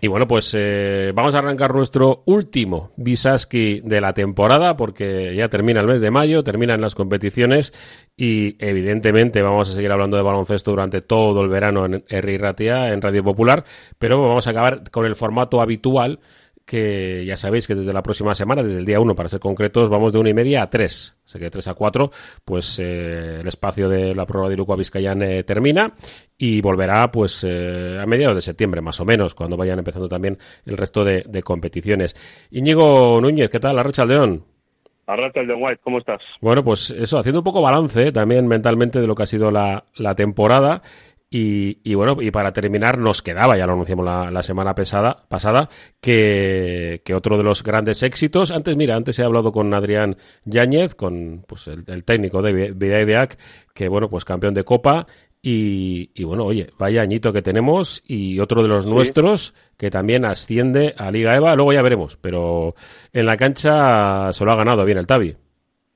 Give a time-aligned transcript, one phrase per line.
[0.00, 5.48] Y bueno, pues eh, vamos a arrancar nuestro último Bisaski de la temporada porque ya
[5.48, 7.72] termina el mes de mayo, terminan las competiciones
[8.16, 12.92] y evidentemente vamos a seguir hablando de baloncesto durante todo el verano en R Ratia,
[12.92, 13.64] en Radio Popular,
[13.98, 16.20] pero vamos a acabar con el formato habitual
[16.68, 19.88] que ya sabéis que desde la próxima semana, desde el día 1 para ser concretos,
[19.88, 21.18] vamos de una y media a 3.
[21.24, 22.10] Así que de 3 a 4,
[22.44, 25.94] pues eh, el espacio de la prueba de Iruko Vizcayán eh, termina
[26.36, 30.36] y volverá pues eh, a mediados de septiembre más o menos, cuando vayan empezando también
[30.66, 32.14] el resto de, competiciones.
[32.50, 33.76] Íñigo Núñez, ¿qué tal?
[33.76, 34.44] La Racha León.
[35.06, 36.20] Arracha el de White, ¿cómo estás?
[36.42, 39.84] Bueno, pues eso, haciendo un poco balance también mentalmente de lo que ha sido la,
[39.94, 40.82] la temporada
[41.30, 45.68] y, bueno, y para terminar, nos quedaba, ya lo anunciamos la, semana pesada, pasada,
[46.00, 48.50] que, otro de los grandes éxitos.
[48.50, 53.36] Antes, mira, antes he hablado con Adrián Yáñez, con pues, el, técnico de Vidaideac,
[53.74, 55.04] que bueno, pues campeón de Copa.
[55.40, 60.94] Y, bueno, oye, vaya añito que tenemos y otro de los nuestros que también asciende
[60.96, 61.54] a Liga EVA.
[61.54, 62.74] Luego ya veremos, pero
[63.12, 65.36] en la cancha se lo ha ganado bien el Tavi.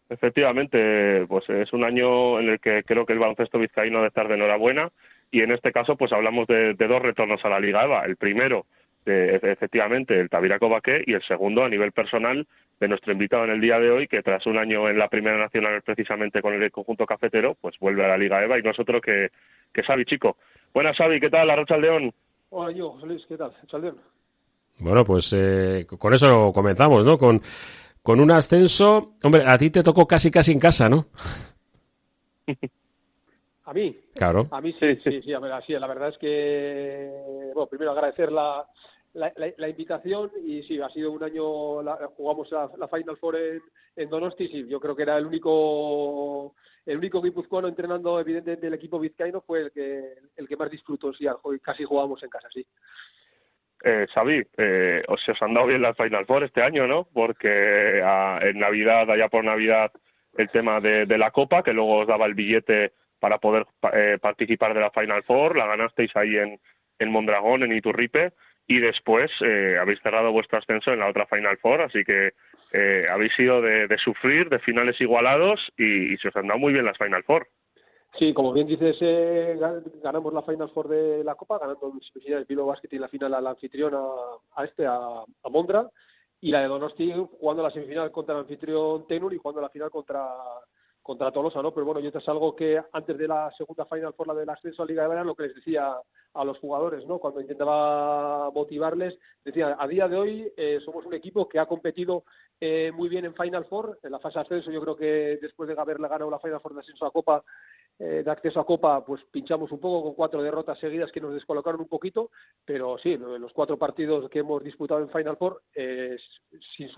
[0.09, 4.29] Efectivamente, pues es un año en el que creo que el baloncesto vizcaíno debe estar
[4.29, 4.91] de enhorabuena
[5.33, 8.05] y en este caso pues hablamos de, dos retornos a la Liga EVA.
[8.05, 8.67] El primero,
[9.05, 12.47] de, efectivamente, el Tabiraco Baqué y el segundo a nivel personal
[12.79, 15.39] de nuestro invitado en el día de hoy, que tras un año en la Primera
[15.39, 19.31] Nacional precisamente con el conjunto cafetero, pues vuelve a la Liga EVA y nosotros que,
[19.73, 20.37] que Xavi, chico.
[20.75, 21.49] Buenas, Xavi, ¿qué tal?
[21.49, 22.13] La Rocha León.
[22.51, 23.53] Hola, yo, José Luis, ¿qué tal?
[23.81, 23.97] León.
[24.81, 27.17] Bueno, pues eh, con eso comenzamos, ¿no?
[27.17, 27.41] Con,
[28.03, 29.15] con un ascenso.
[29.23, 31.07] Hombre, a ti te tocó casi casi en casa, ¿no?
[33.65, 33.97] A mí.
[34.15, 34.49] Claro.
[34.51, 37.11] A mí sí, sí, sí, sí, la verdad es que,
[37.55, 38.67] bueno, primero agradecer la,
[39.15, 41.45] la, invitación y sí, ha sido un año,
[42.17, 43.63] jugamos la, Final Four en,
[43.97, 46.55] en, Donosti, sí, yo creo que era el único
[46.87, 51.13] el único guipuzcoano entrenando evidentemente el equipo vizcaíno fue el que el que más disfrutó,
[51.13, 51.27] sí,
[51.63, 52.67] casi jugamos en casa, sí.
[53.85, 57.09] Eh, Xavi, eh, os, os han dado bien las Final Four este año, ¿no?
[57.13, 59.91] Porque ah, en Navidad, allá por Navidad,
[60.37, 62.92] el tema de, de la Copa, que luego os daba el billete
[63.23, 66.59] para poder eh, participar de la Final Four, la ganasteis ahí en,
[66.99, 68.33] en Mondragón, en Iturripe,
[68.67, 72.33] y después eh, habéis cerrado vuestro ascenso en la otra Final Four, así que
[72.73, 76.85] eh, habéis sido de, sufrir, de finales igualados, y, se os han dado muy bien
[76.85, 77.47] las Final Four.
[78.19, 78.99] Sí, como bien dices,
[80.03, 81.93] ganamos la Final Four de la Copa, ganando
[82.27, 85.89] el Pilo Basket y la final al anfitrión a, este, a, a, Mondra,
[86.41, 89.93] y la de Donosti jugando la semifinal contra el anfitrión Tenur y jugando la final
[89.93, 90.27] contra
[91.02, 91.73] contra Tolosa, ¿no?
[91.73, 94.48] Pero bueno, yo te es algo que antes de la segunda final por la del
[94.48, 95.95] ascenso a Liga de Verano, lo que les decía
[96.35, 97.19] a los jugadores, ¿no?
[97.19, 102.25] Cuando intentaba motivarles, decía, a día de hoy eh, somos un equipo que ha competido
[102.61, 105.69] eh, muy bien en Final Four, en la fase de ascenso, yo creo que después
[105.69, 107.45] de haberle ganado la Final Four de ascenso a Copa,
[107.98, 111.35] eh, de acceso a Copa, pues pinchamos un poco con cuatro derrotas seguidas que nos
[111.35, 112.31] descolocaron un poquito,
[112.65, 116.89] pero sí, los cuatro partidos que hemos disputado en Final Four, sin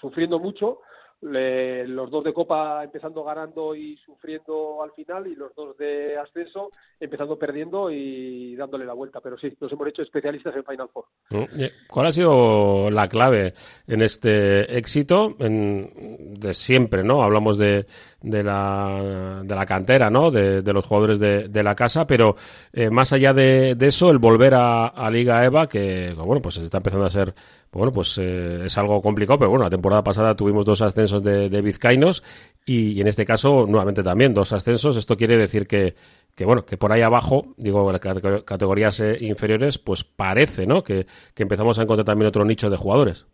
[0.00, 0.80] sufriendo mucho,
[1.24, 6.70] los dos de Copa empezando ganando y sufriendo al final y los dos de ascenso
[7.00, 9.20] empezando perdiendo y dándole la vuelta.
[9.20, 11.04] Pero sí, nos hemos hecho especialistas en Final Four.
[11.30, 13.54] Eh, ¿Cuál ha sido la clave
[13.86, 15.36] en este éxito?
[15.38, 17.22] De siempre, ¿no?
[17.22, 17.86] Hablamos de,
[18.20, 20.30] de, la, de la cantera, ¿no?
[20.30, 22.34] De, los jugadores de, la casa, pero
[22.72, 27.06] eh, más allá de, eso, el volver a, Liga EVA, que, bueno, pues está empezando
[27.06, 27.32] a ser
[27.74, 31.48] bueno, pues eh, es algo complicado, pero bueno, la temporada pasada tuvimos dos ascensos de,
[31.60, 32.22] vizcaínos
[32.64, 34.96] y, en este caso nuevamente también dos ascensos.
[34.96, 35.96] Esto quiere decir que,
[36.34, 37.90] que bueno, que por ahí abajo, digo,
[38.44, 40.82] categorías eh, inferiores, pues parece, ¿no?
[40.82, 43.26] Que, que empezamos a encontrar también otro nicho de jugadores.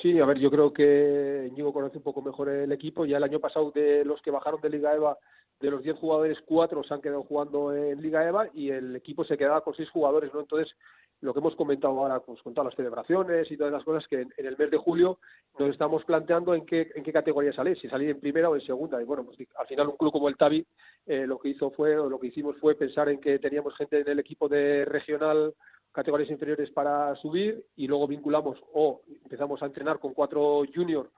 [0.00, 3.04] Sí, a ver, yo creo que Íñigo conoce un poco mejor el equipo.
[3.04, 5.18] Ya el año pasado de los que bajaron de Liga EVA,
[5.60, 9.24] de los 10 jugadores, cuatro se han quedado jugando en Liga EVA y el equipo
[9.24, 10.40] se quedaba con seis jugadores, ¿no?
[10.40, 10.74] Entonces,
[11.20, 14.22] lo que hemos comentado ahora pues, con todas las celebraciones y todas las cosas que
[14.22, 15.18] en, el mes de julio
[15.58, 18.62] nos estamos planteando en qué, en qué categoría salir, si salir en primera o en
[18.62, 19.00] segunda.
[19.00, 20.66] Y bueno, pues al final un club como el Tavi
[21.06, 24.00] eh, lo que hizo fue, o lo que hicimos fue pensar en que teníamos gente
[24.00, 25.54] en el equipo de regional
[25.92, 31.10] categorías inferiores para subir y luego vinculamos o empezamos a entrenar con cuatro juniors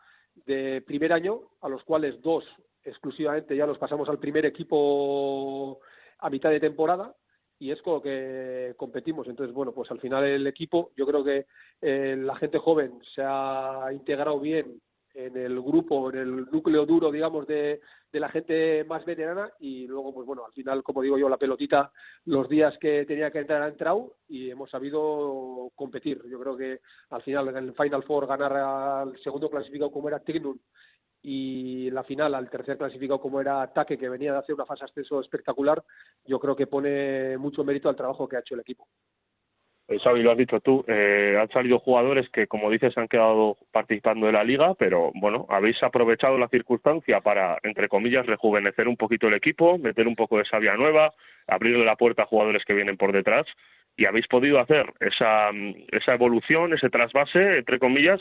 [0.46, 2.44] de primer año, a los cuales dos
[2.82, 5.78] exclusivamente ya los pasamos al primer equipo
[6.18, 7.14] a mitad de temporada
[7.62, 9.28] y es con lo que competimos.
[9.28, 11.46] Entonces, bueno, pues al final el equipo, yo creo que
[11.80, 14.80] eh, la gente joven se ha integrado bien
[15.14, 17.80] en el grupo, en el núcleo duro, digamos, de,
[18.10, 21.36] de la gente más veterana y luego, pues bueno, al final, como digo yo, la
[21.36, 21.92] pelotita,
[22.24, 26.20] los días que tenía que entrar ha entrado y hemos sabido competir.
[26.28, 26.80] Yo creo que
[27.10, 30.58] al final, en el Final Four, ganar al segundo clasificado como era Trinum
[31.22, 34.84] y la final al tercer clasificado como era Ataque, que venía de hacer una fase
[34.84, 35.82] de ascenso espectacular,
[36.24, 38.86] yo creo que pone mucho mérito al trabajo que ha hecho el equipo.
[39.88, 43.56] Eh, Xavi, lo has dicho tú, eh, han salido jugadores que, como dices, han quedado
[43.72, 48.96] participando de la liga, pero bueno, habéis aprovechado la circunstancia para, entre comillas, rejuvenecer un
[48.96, 51.12] poquito el equipo, meter un poco de savia nueva,
[51.46, 53.46] abrirle la puerta a jugadores que vienen por detrás
[53.96, 55.50] y habéis podido hacer esa,
[55.90, 58.20] esa evolución, ese trasvase, entre comillas,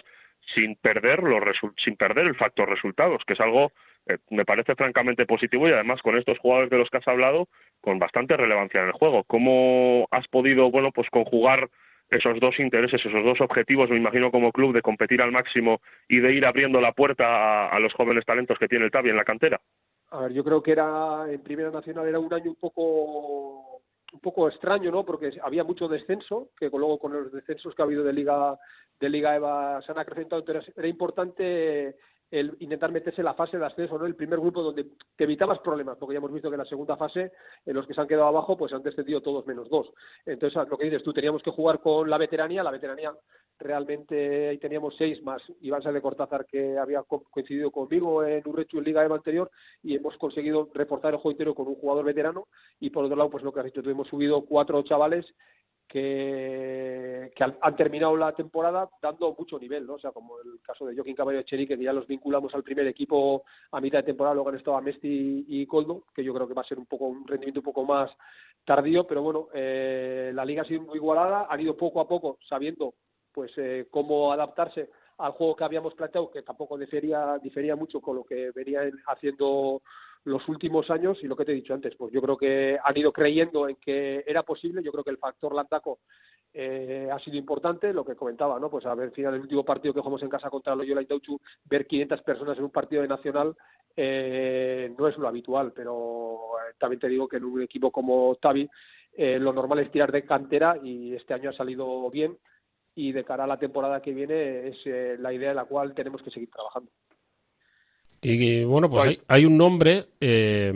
[0.53, 1.43] sin perder, los
[1.83, 3.71] sin perder el factor resultados, que es algo
[4.07, 7.47] eh, me parece francamente positivo y además con estos jugadores de los que has hablado
[7.81, 9.23] con bastante relevancia en el juego.
[9.25, 11.69] ¿Cómo has podido, bueno, pues conjugar
[12.09, 16.19] esos dos intereses, esos dos objetivos, me imagino como club, de competir al máximo y
[16.19, 19.23] de ir abriendo la puerta a, los jóvenes talentos que tiene el Tavi en la
[19.23, 19.61] cantera?
[20.09, 24.19] A ver, yo creo que era en Primera Nacional era un año un poco un
[24.19, 25.05] poco extraño, ¿no?
[25.05, 28.57] Porque había mucho descenso, que luego con los descensos que ha habido de Liga
[28.99, 31.97] de Liga Eva se han acrecentado, entonces era importante
[32.31, 34.05] el intentar meterse en la fase de ascenso, ¿no?
[34.05, 34.85] El primer grupo donde
[35.15, 37.33] te evitabas problemas, porque ya hemos visto que en la segunda fase,
[37.65, 39.91] en los que se han quedado abajo, pues han descendido todos menos dos.
[40.25, 43.13] Entonces, lo que dices tú, teníamos que jugar con la veteranía, la veteranía
[43.61, 48.83] realmente ahí teníamos seis más Iván de Cortázar que había coincidido conmigo en Urrechu en
[48.83, 49.51] Liga Eva anterior
[49.83, 52.47] y hemos conseguido reforzar el juego entero con un jugador veterano
[52.79, 55.25] y por otro lado pues lo que has dicho tú hemos subido cuatro chavales
[55.87, 59.95] que, han, terminado la temporada dando mucho nivel, ¿no?
[59.95, 62.87] O sea, como el caso de Joaquín Caballo Cheri, que ya los vinculamos al primer
[62.87, 66.47] equipo a mitad de temporada, luego han estado a Mesti y Coldo, que yo creo
[66.47, 68.09] que va a ser un poco un rendimiento un poco más
[68.65, 72.37] tardío, pero bueno, eh, la liga ha sido muy igualada, han ido poco a poco
[72.47, 72.93] sabiendo
[73.31, 78.17] pues eh, cómo adaptarse al juego que habíamos planteado, que tampoco difería, difería mucho con
[78.17, 79.81] lo que venían haciendo
[80.23, 82.97] los últimos años y lo que te he dicho antes, pues yo creo que han
[82.97, 85.99] ido creyendo en que era posible, yo creo que el factor Landaco
[86.53, 88.69] eh, ha sido importante, lo que comentaba, ¿no?
[88.69, 91.05] Pues a ver, al final el último partido que jugamos en casa contra Loyola y
[91.05, 93.55] Tauchu, ver 500 personas en un partido de Nacional
[93.95, 98.35] eh, no es lo habitual, pero eh, también te digo que en un equipo como
[98.35, 98.69] Tavi
[99.17, 102.37] lo normal es tirar de cantera y este año ha salido bien
[102.95, 106.21] y de cara a la temporada que viene es la idea en la cual tenemos
[106.21, 106.89] que seguir trabajando.
[108.23, 110.71] Y bueno, pues hay, un nombre eh,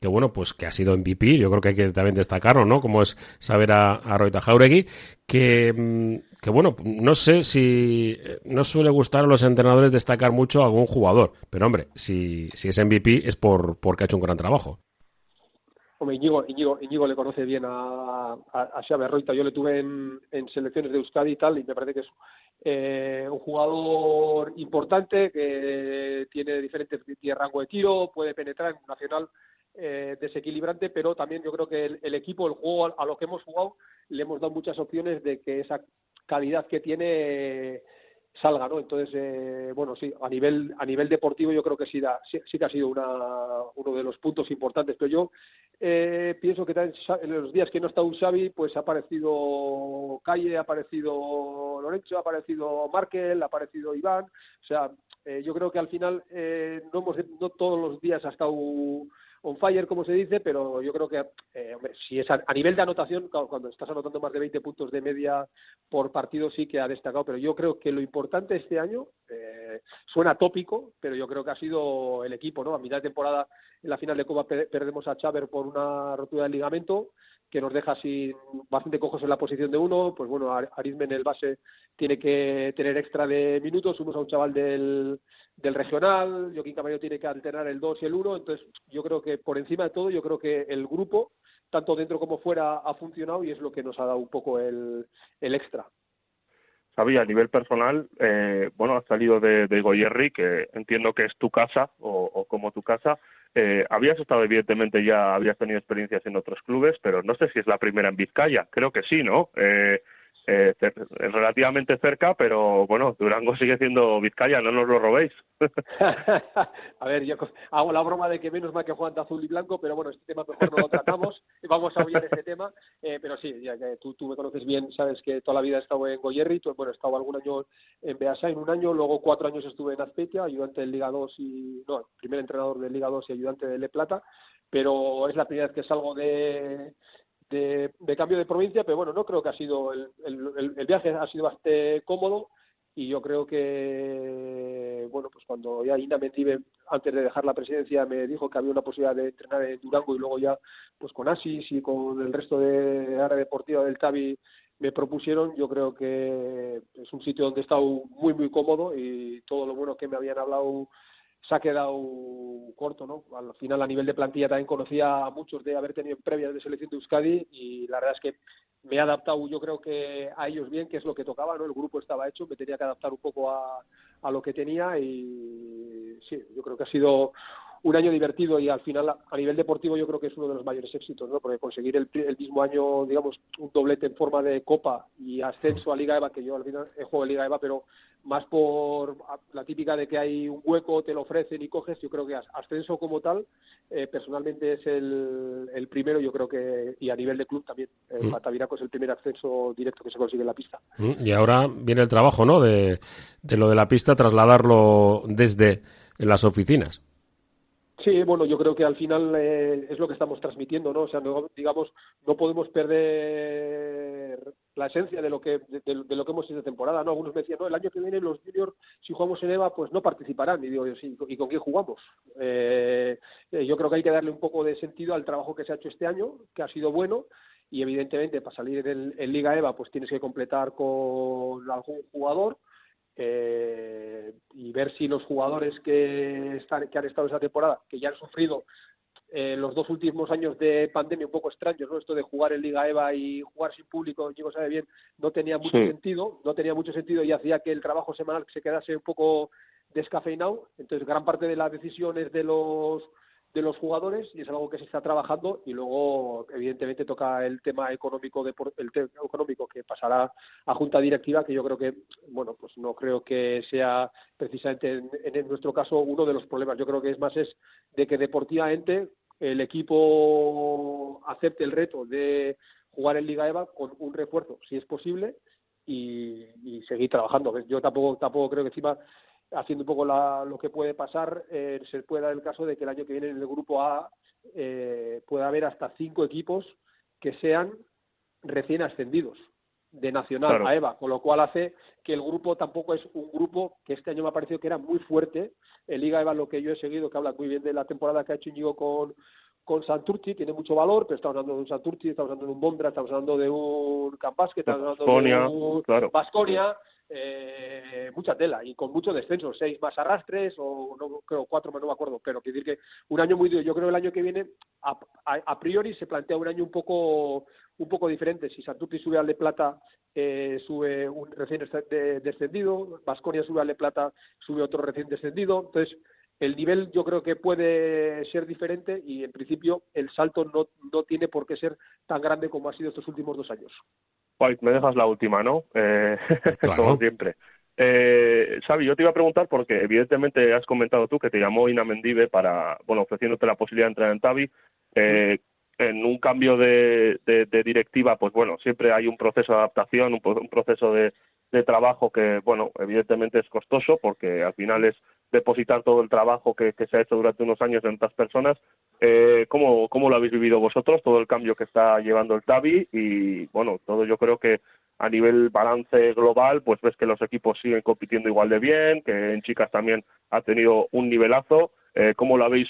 [0.00, 2.80] que bueno, pues que ha sido MVP, yo creo que hay que también destacarlo, ¿no?
[2.80, 4.86] Como es saber a, a Roita Jauregui,
[5.26, 10.32] que, mm, que bueno, no sé si eh, no suele gustar a los entrenadores destacar
[10.32, 14.16] mucho a algún jugador, pero hombre, si, si es MVP es por porque ha hecho
[14.16, 14.78] un gran trabajo.
[15.98, 16.46] Hombre, Íñigo,
[16.80, 19.34] Íñigo, le conoce bien a, a, a Roita.
[19.34, 22.06] Yo le tuve en, en selecciones de Euskadi y tal, y me parece que es
[22.62, 27.00] eh, un jugador importante que tiene diferentes
[27.34, 29.28] rango de tiro, puede penetrar en un nacional
[29.74, 33.42] eh, desequilibrante, pero también yo creo que el, equipo, el juego a, lo que hemos
[33.44, 33.76] jugado,
[34.08, 35.80] le hemos dado muchas opciones de que esa
[36.26, 37.82] calidad que tiene
[38.40, 38.78] salga, ¿no?
[38.78, 42.58] Entonces, eh, bueno, sí, a nivel a nivel deportivo yo creo que sí, da, sí,
[42.58, 43.06] que ha sido una,
[43.74, 45.30] uno de los puntos importantes, pero yo
[45.78, 50.56] eh, pienso que en los días que no está un Xavi, pues ha aparecido Calle,
[50.56, 54.90] ha aparecido Lorenzo, ha aparecido Markel, ha aparecido Iván, o sea,
[55.24, 58.52] eh, yo creo que al final eh, no, hemos, no todos los días ha estado
[59.42, 61.74] on fire, como se dice, pero yo creo que, eh,
[62.06, 65.46] si es a, nivel de anotación, cuando estás anotando más de 20 puntos de media
[65.88, 69.80] por partido, sí que ha destacado, pero yo creo que lo importante este año, eh,
[70.06, 72.74] suena tópico, pero yo creo que ha sido el equipo, ¿no?
[72.74, 73.48] A mitad de temporada,
[73.82, 77.08] en la final de Copa, perdemos a Chaver por una rotura del ligamento,
[77.50, 78.34] que nos deja sin
[78.68, 81.58] bastante cojos en la posición de uno, pues bueno, Arizme en el base
[81.96, 85.20] tiene que tener extra de minutos, unos a un chaval del
[85.56, 89.20] del regional, Joaquín Caballo tiene que alternar el 2 y el 1, entonces yo creo
[89.20, 91.32] que por encima de todo, yo creo que el grupo,
[91.70, 94.58] tanto dentro como fuera, ha funcionado y es lo que nos ha dado un poco
[94.58, 95.06] el,
[95.40, 95.86] el extra.
[97.00, 101.34] Sabía, a nivel personal, eh, bueno, has salido de, de Goyerri, que entiendo que es
[101.38, 103.18] tu casa o, como tu casa.
[103.54, 107.58] Eh, habías estado, evidentemente, ya habías tenido experiencias en otros clubes, pero no sé si
[107.58, 108.68] es la primera en Vizcaya.
[108.70, 109.48] Creo que sí, ¿no?
[109.56, 110.02] Eh,
[110.50, 110.74] eh,
[111.10, 115.32] relativamente cerca, pero bueno, Durango sigue siendo Vizcaya, no nos lo robéis.
[117.00, 117.36] a ver, yo
[117.70, 120.10] hago la broma de que menos mal que juegan de azul y blanco, pero bueno,
[120.10, 123.78] este tema mejor no lo tratamos, vamos a oír este tema, eh, pero sí, ya
[123.78, 126.60] que tú, tú me conoces bien, sabes que toda la vida he estado en Goyerri,
[126.76, 127.64] bueno, he estado algún año
[128.02, 131.84] en en un año, luego cuatro años estuve en Azpeitia, ayudante del Liga 2 y,
[131.86, 134.22] no, primer entrenador del Liga 2 y ayudante de Le Plata,
[134.68, 136.94] pero es la primera vez que salgo de,
[137.50, 141.26] de, cambio de provincia, pero bueno, no creo que ha sido el, el, viaje ha
[141.26, 142.48] sido bastante cómodo
[142.94, 148.04] y yo creo que bueno pues cuando ya Ina Mendive antes de dejar la presidencia
[148.04, 150.58] me dijo que había una posibilidad de entrenar en Durango y luego ya
[150.98, 154.36] pues con Asis y con el resto de área deportiva del Tavi
[154.80, 159.40] me propusieron yo creo que es un sitio donde he estado muy muy cómodo y
[159.46, 160.88] todo lo bueno que me habían hablado
[161.46, 162.00] se ha quedado
[162.76, 163.24] corto, ¿no?
[163.36, 166.60] Al final, a nivel de plantilla, también conocía a muchos de haber tenido previas de
[166.60, 168.38] selección de Euskadi y la verdad es que
[168.82, 171.64] me he adaptado yo creo que a ellos bien, que es lo que tocaba, ¿no?
[171.64, 173.84] El grupo estaba hecho, me tenía que adaptar un poco a,
[174.22, 177.32] a lo que tenía y sí, yo creo que ha sido
[177.82, 180.54] un año divertido y al final a nivel deportivo yo creo que es uno de
[180.54, 181.40] los mayores éxitos, ¿no?
[181.40, 182.08] Porque conseguir el,
[182.38, 186.44] mismo año, digamos, un doblete en forma de Copa y ascenso a Liga EVA, que
[186.44, 187.84] yo al final he jugado en Liga EVA, pero
[188.24, 189.16] más por
[189.54, 192.34] la típica de que hay un hueco, te lo ofrecen y coges, yo creo que
[192.34, 193.46] ascenso como tal,
[193.88, 198.24] eh, personalmente es el, primero, yo creo que, y a nivel de club también, el
[198.26, 198.74] mm.
[198.74, 200.78] es el primer ascenso directo que se consigue en la pista.
[200.98, 202.60] Mm, y ahora viene el trabajo, ¿no?
[202.60, 203.00] De,
[203.42, 205.82] de lo de la pista, trasladarlo desde
[206.18, 207.00] las oficinas.
[208.04, 211.02] Sí, bueno, yo creo que al final eh, es lo que estamos transmitiendo, ¿no?
[211.02, 211.20] O sea,
[211.54, 211.92] digamos,
[212.26, 217.04] no podemos perder la esencia de lo que de, lo que hemos hecho de temporada,
[217.04, 217.10] ¿no?
[217.10, 218.72] Algunos me decían, no, el año que viene los juniors,
[219.06, 220.64] si jugamos en EVA, pues no participarán.
[220.64, 221.16] Y digo, ¿sí?
[221.28, 222.00] ¿y con quién jugamos?
[222.38, 223.18] Eh,
[223.52, 225.72] eh, yo creo que hay que darle un poco de sentido al trabajo que se
[225.72, 227.26] ha hecho este año, que ha sido bueno,
[227.70, 232.56] y evidentemente para salir en Liga EVA, pues tienes que completar con algún jugador
[233.22, 238.08] eh, y ver si los jugadores que, están, que han estado esa temporada, que ya
[238.08, 238.64] han sufrido
[239.28, 241.98] eh, los dos últimos años de pandemia un poco extraños, ¿no?
[241.98, 245.58] Esto de jugar en Liga EVA y jugar sin público, Chico sabe bien, no tenía
[245.58, 249.02] mucho sentido, no tenía mucho sentido y hacía que el trabajo semanal se quedase un
[249.02, 249.50] poco
[249.92, 250.68] descafeinado.
[250.78, 253.02] Entonces, gran parte de las decisiones de los
[253.52, 257.60] de los jugadores y es algo que se está trabajando y luego evidentemente toca el
[257.62, 260.32] tema económico de, el tema económico que pasará
[260.66, 261.94] a junta directiva que yo creo que
[262.28, 266.78] bueno pues no creo que sea precisamente en, nuestro caso uno de los problemas.
[266.78, 267.48] Yo creo que es más es
[267.96, 269.08] de que deportivamente
[269.40, 272.56] el equipo acepte el reto de
[272.92, 275.36] jugar en Liga EVA con un refuerzo si es posible
[275.86, 277.58] y, y seguir trabajando.
[277.66, 278.96] Yo tampoco tampoco creo que encima
[279.52, 282.84] haciendo un poco lo que puede pasar, eh, se puede dar el caso de que
[282.84, 284.10] el año que viene en el grupo A
[284.54, 286.64] eh, pueda haber hasta cinco equipos
[287.20, 287.72] que sean
[288.42, 289.38] recién ascendidos
[289.92, 293.78] de Nacional a EVA, con lo cual hace que el grupo tampoco es un grupo
[293.84, 295.52] que este año me ha parecido que era muy fuerte.
[295.86, 298.24] En Liga EVA lo que yo he seguido, que habla muy bien de la temporada
[298.24, 299.14] que ha hecho Íñigo con,
[299.64, 302.60] con Santurci, tiene mucho valor, pero estamos hablando de un Santurci, estamos hablando de un
[302.60, 306.76] Bondra, estamos hablando de un Campasque, estamos hablando de un Basconia,
[307.12, 311.86] eh, mucha tela y con mucho descenso, seis más arrastres o no creo cuatro no
[311.86, 313.62] me acuerdo, pero quiero decir que un año muy duro.
[313.62, 314.46] Yo creo que el año que viene
[314.82, 317.46] a, priori se plantea un año un poco
[317.78, 318.48] un poco diferente.
[318.50, 319.80] Si Santupi sube al de plata
[320.14, 321.68] eh, sube un recién
[322.22, 325.98] descendido, Vasconia sube al de plata sube otro recién descendido, entonces
[326.38, 331.02] el nivel yo creo que puede ser diferente y en principio el salto no, no
[331.02, 331.76] tiene por qué ser
[332.06, 333.72] tan grande como ha sido estos últimos dos años
[334.60, 335.64] me dejas la última, ¿no?
[335.74, 336.16] Eh,
[336.76, 337.36] Como siempre.
[337.76, 341.68] Eh, Xavi, yo te iba a preguntar porque evidentemente has comentado tú que te llamó
[341.68, 344.50] Ina Mendive para, bueno, ofreciéndote la posibilidad de entrar en Tavi.
[344.94, 345.38] Eh,
[345.78, 347.18] en un cambio de,
[347.64, 351.12] directiva, pues bueno, siempre hay un proceso de adaptación, un, proceso de,
[351.64, 354.96] trabajo que, bueno, evidentemente es costoso porque al final es
[355.32, 358.58] depositar todo el trabajo que, se ha hecho durante unos años en otras personas.
[359.00, 362.88] Eh, ¿cómo, ¿Cómo lo habéis vivido vosotros, todo el cambio que está llevando el TAVI?
[362.92, 364.60] Y bueno, todo yo creo que
[364.98, 369.32] a nivel balance global, pues ves que los equipos siguen compitiendo igual de bien, que
[369.32, 371.72] en chicas también ha tenido un nivelazo.
[371.94, 372.68] Eh, ¿Cómo lo habéis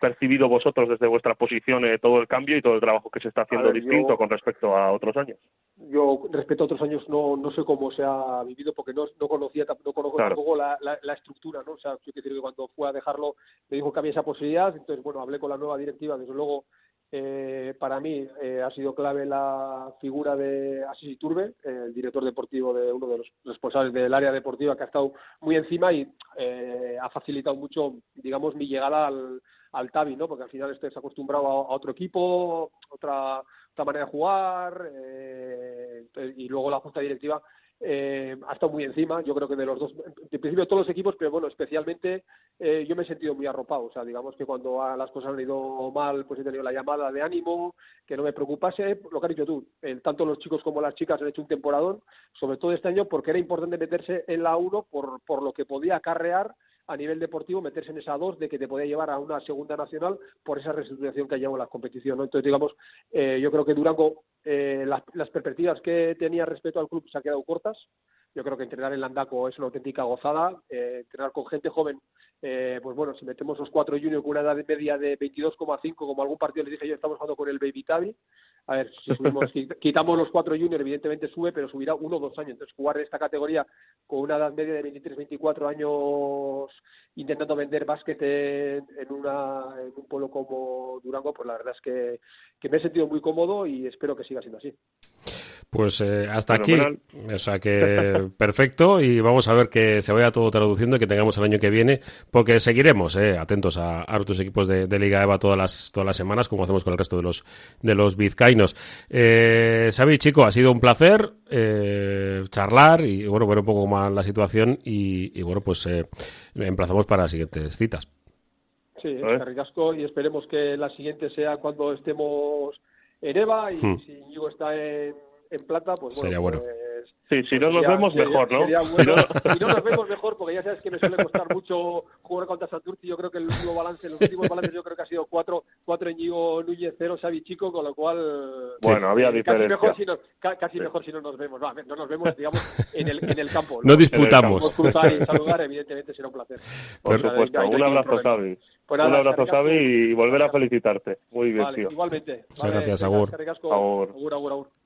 [0.00, 3.28] percibido vosotros desde vuestra posición eh, todo el cambio y todo el trabajo que se
[3.28, 5.38] está haciendo distinto con respecto a otros años?
[5.76, 9.28] Yo respecto a otros años no, no sé cómo se ha vivido porque no, no
[9.28, 11.72] conocía no conozco tampoco la, la, estructura, ¿no?
[11.72, 13.34] O sea, quiero decir que cuando fue a dejarlo
[13.68, 16.64] me dijo que había esa posibilidad, entonces bueno, hablé con la nueva directiva, desde luego
[17.16, 22.74] eh, para mí eh, ha sido clave la figura de Asís Iturbe, el director deportivo
[22.74, 26.96] de uno de los responsables del área deportiva que ha estado muy encima y eh,
[27.00, 29.40] ha facilitado mucho, digamos, mi llegada al,
[29.74, 30.28] al Tavi, ¿no?
[30.28, 36.48] Porque al final estés acostumbrado a, otro equipo, otra, otra manera de jugar, eh, y
[36.48, 37.42] luego la junta directiva
[37.80, 39.92] eh, ha estado muy encima, yo creo que de los dos,
[40.30, 42.24] en principio todos los equipos, pero bueno, especialmente
[42.58, 45.40] eh, yo me he sentido muy arropado, o sea, digamos que cuando las cosas han
[45.40, 47.74] ido mal, pues he tenido la llamada de ánimo,
[48.06, 49.66] que no me preocupase, lo que has dicho tú,
[50.02, 52.00] tanto los chicos como las chicas han hecho un temporadón,
[52.32, 55.66] sobre todo este año, porque era importante meterse en la 1 por, por lo que
[55.66, 56.54] podía acarrear
[56.86, 59.76] a nivel deportivo meterse en esa dos de que te podía llevar a una segunda
[59.76, 62.18] nacional por esa reestructuración que ha llevado la competición.
[62.18, 62.24] ¿no?
[62.24, 62.72] Entonces, digamos,
[63.12, 67.18] eh, yo creo que Durango, eh, las, las, perspectivas que tenía respecto al club se
[67.18, 67.76] han quedado cortas.
[68.34, 70.60] Yo creo que entrenar en Landaco es una auténtica gozada.
[70.68, 72.00] Eh, entrenar con gente joven,
[72.42, 76.22] eh, pues bueno, si metemos los cuatro juniors con una edad media de 22,5, como
[76.22, 78.16] algún partido les dije yo, estamos jugando con el Baby Tabi.
[78.66, 82.38] A ver, si subimos, quitamos los cuatro juniors, evidentemente sube, pero subirá uno o dos
[82.38, 82.52] años.
[82.52, 83.66] Entonces, jugar en esta categoría
[84.06, 86.70] con una edad media de 23, 24 años
[87.16, 92.20] intentando vender básquet en, una, en un pueblo como Durango, pues la verdad es que,
[92.58, 94.74] que me he sentido muy cómodo y espero que siga siendo así.
[95.74, 96.74] Pues eh, hasta aquí.
[97.32, 101.06] O sea que perfecto y vamos a ver que se vaya todo traduciendo y que
[101.08, 102.00] tengamos el año que viene,
[102.30, 106.16] porque seguiremos eh, atentos a, a otros equipos de, Liga EVA todas las, todas las
[106.16, 107.44] semanas, como hacemos con el resto de los,
[107.82, 108.76] de los vizcaínos.
[109.10, 114.12] Eh, Xavi, chico, ha sido un placer eh, charlar y bueno, ver un poco más
[114.12, 116.06] la situación y, bueno, pues eh,
[116.54, 118.08] emplazamos para las siguientes citas.
[119.02, 122.80] Sí, ricasco y esperemos que la siguiente sea cuando estemos
[123.20, 123.98] en EVA y hmm.
[124.06, 125.14] si Ñigo está en
[125.54, 126.60] en plata, pues Sería bueno.
[126.60, 128.66] Pues, sí, si no nos vemos mejor, ¿no?
[128.66, 132.68] si, no, nos vemos mejor, porque ya sabes que me suele costar mucho jugar contra
[132.68, 133.06] Santurci.
[133.06, 135.64] Yo creo que el último balance, los últimos balances, yo creo que ha sido cuatro,
[135.84, 138.74] cuatro en Ñigo Núñez, cero Xavi Chico, con lo cual.
[138.82, 139.76] Bueno, había diferencia.
[139.76, 141.60] Casi mejor si no, casi mejor si no nos vemos.
[141.60, 143.80] no nos vemos, digamos, en el, en el campo.
[143.82, 144.70] No, disputamos.
[144.74, 146.58] cruzar y saludar, evidentemente, será un placer.
[147.02, 147.66] Por supuesto.
[147.66, 148.58] un abrazo, Xavi.
[148.86, 151.18] Pues un abrazo, Xavi, y volver a felicitarte.
[151.30, 151.90] Muy bien, tío.
[151.90, 152.44] Igualmente.
[152.50, 153.30] Muchas gracias, Agur.
[153.70, 154.08] Agur.
[154.10, 154.83] Agur, Agur, Agur.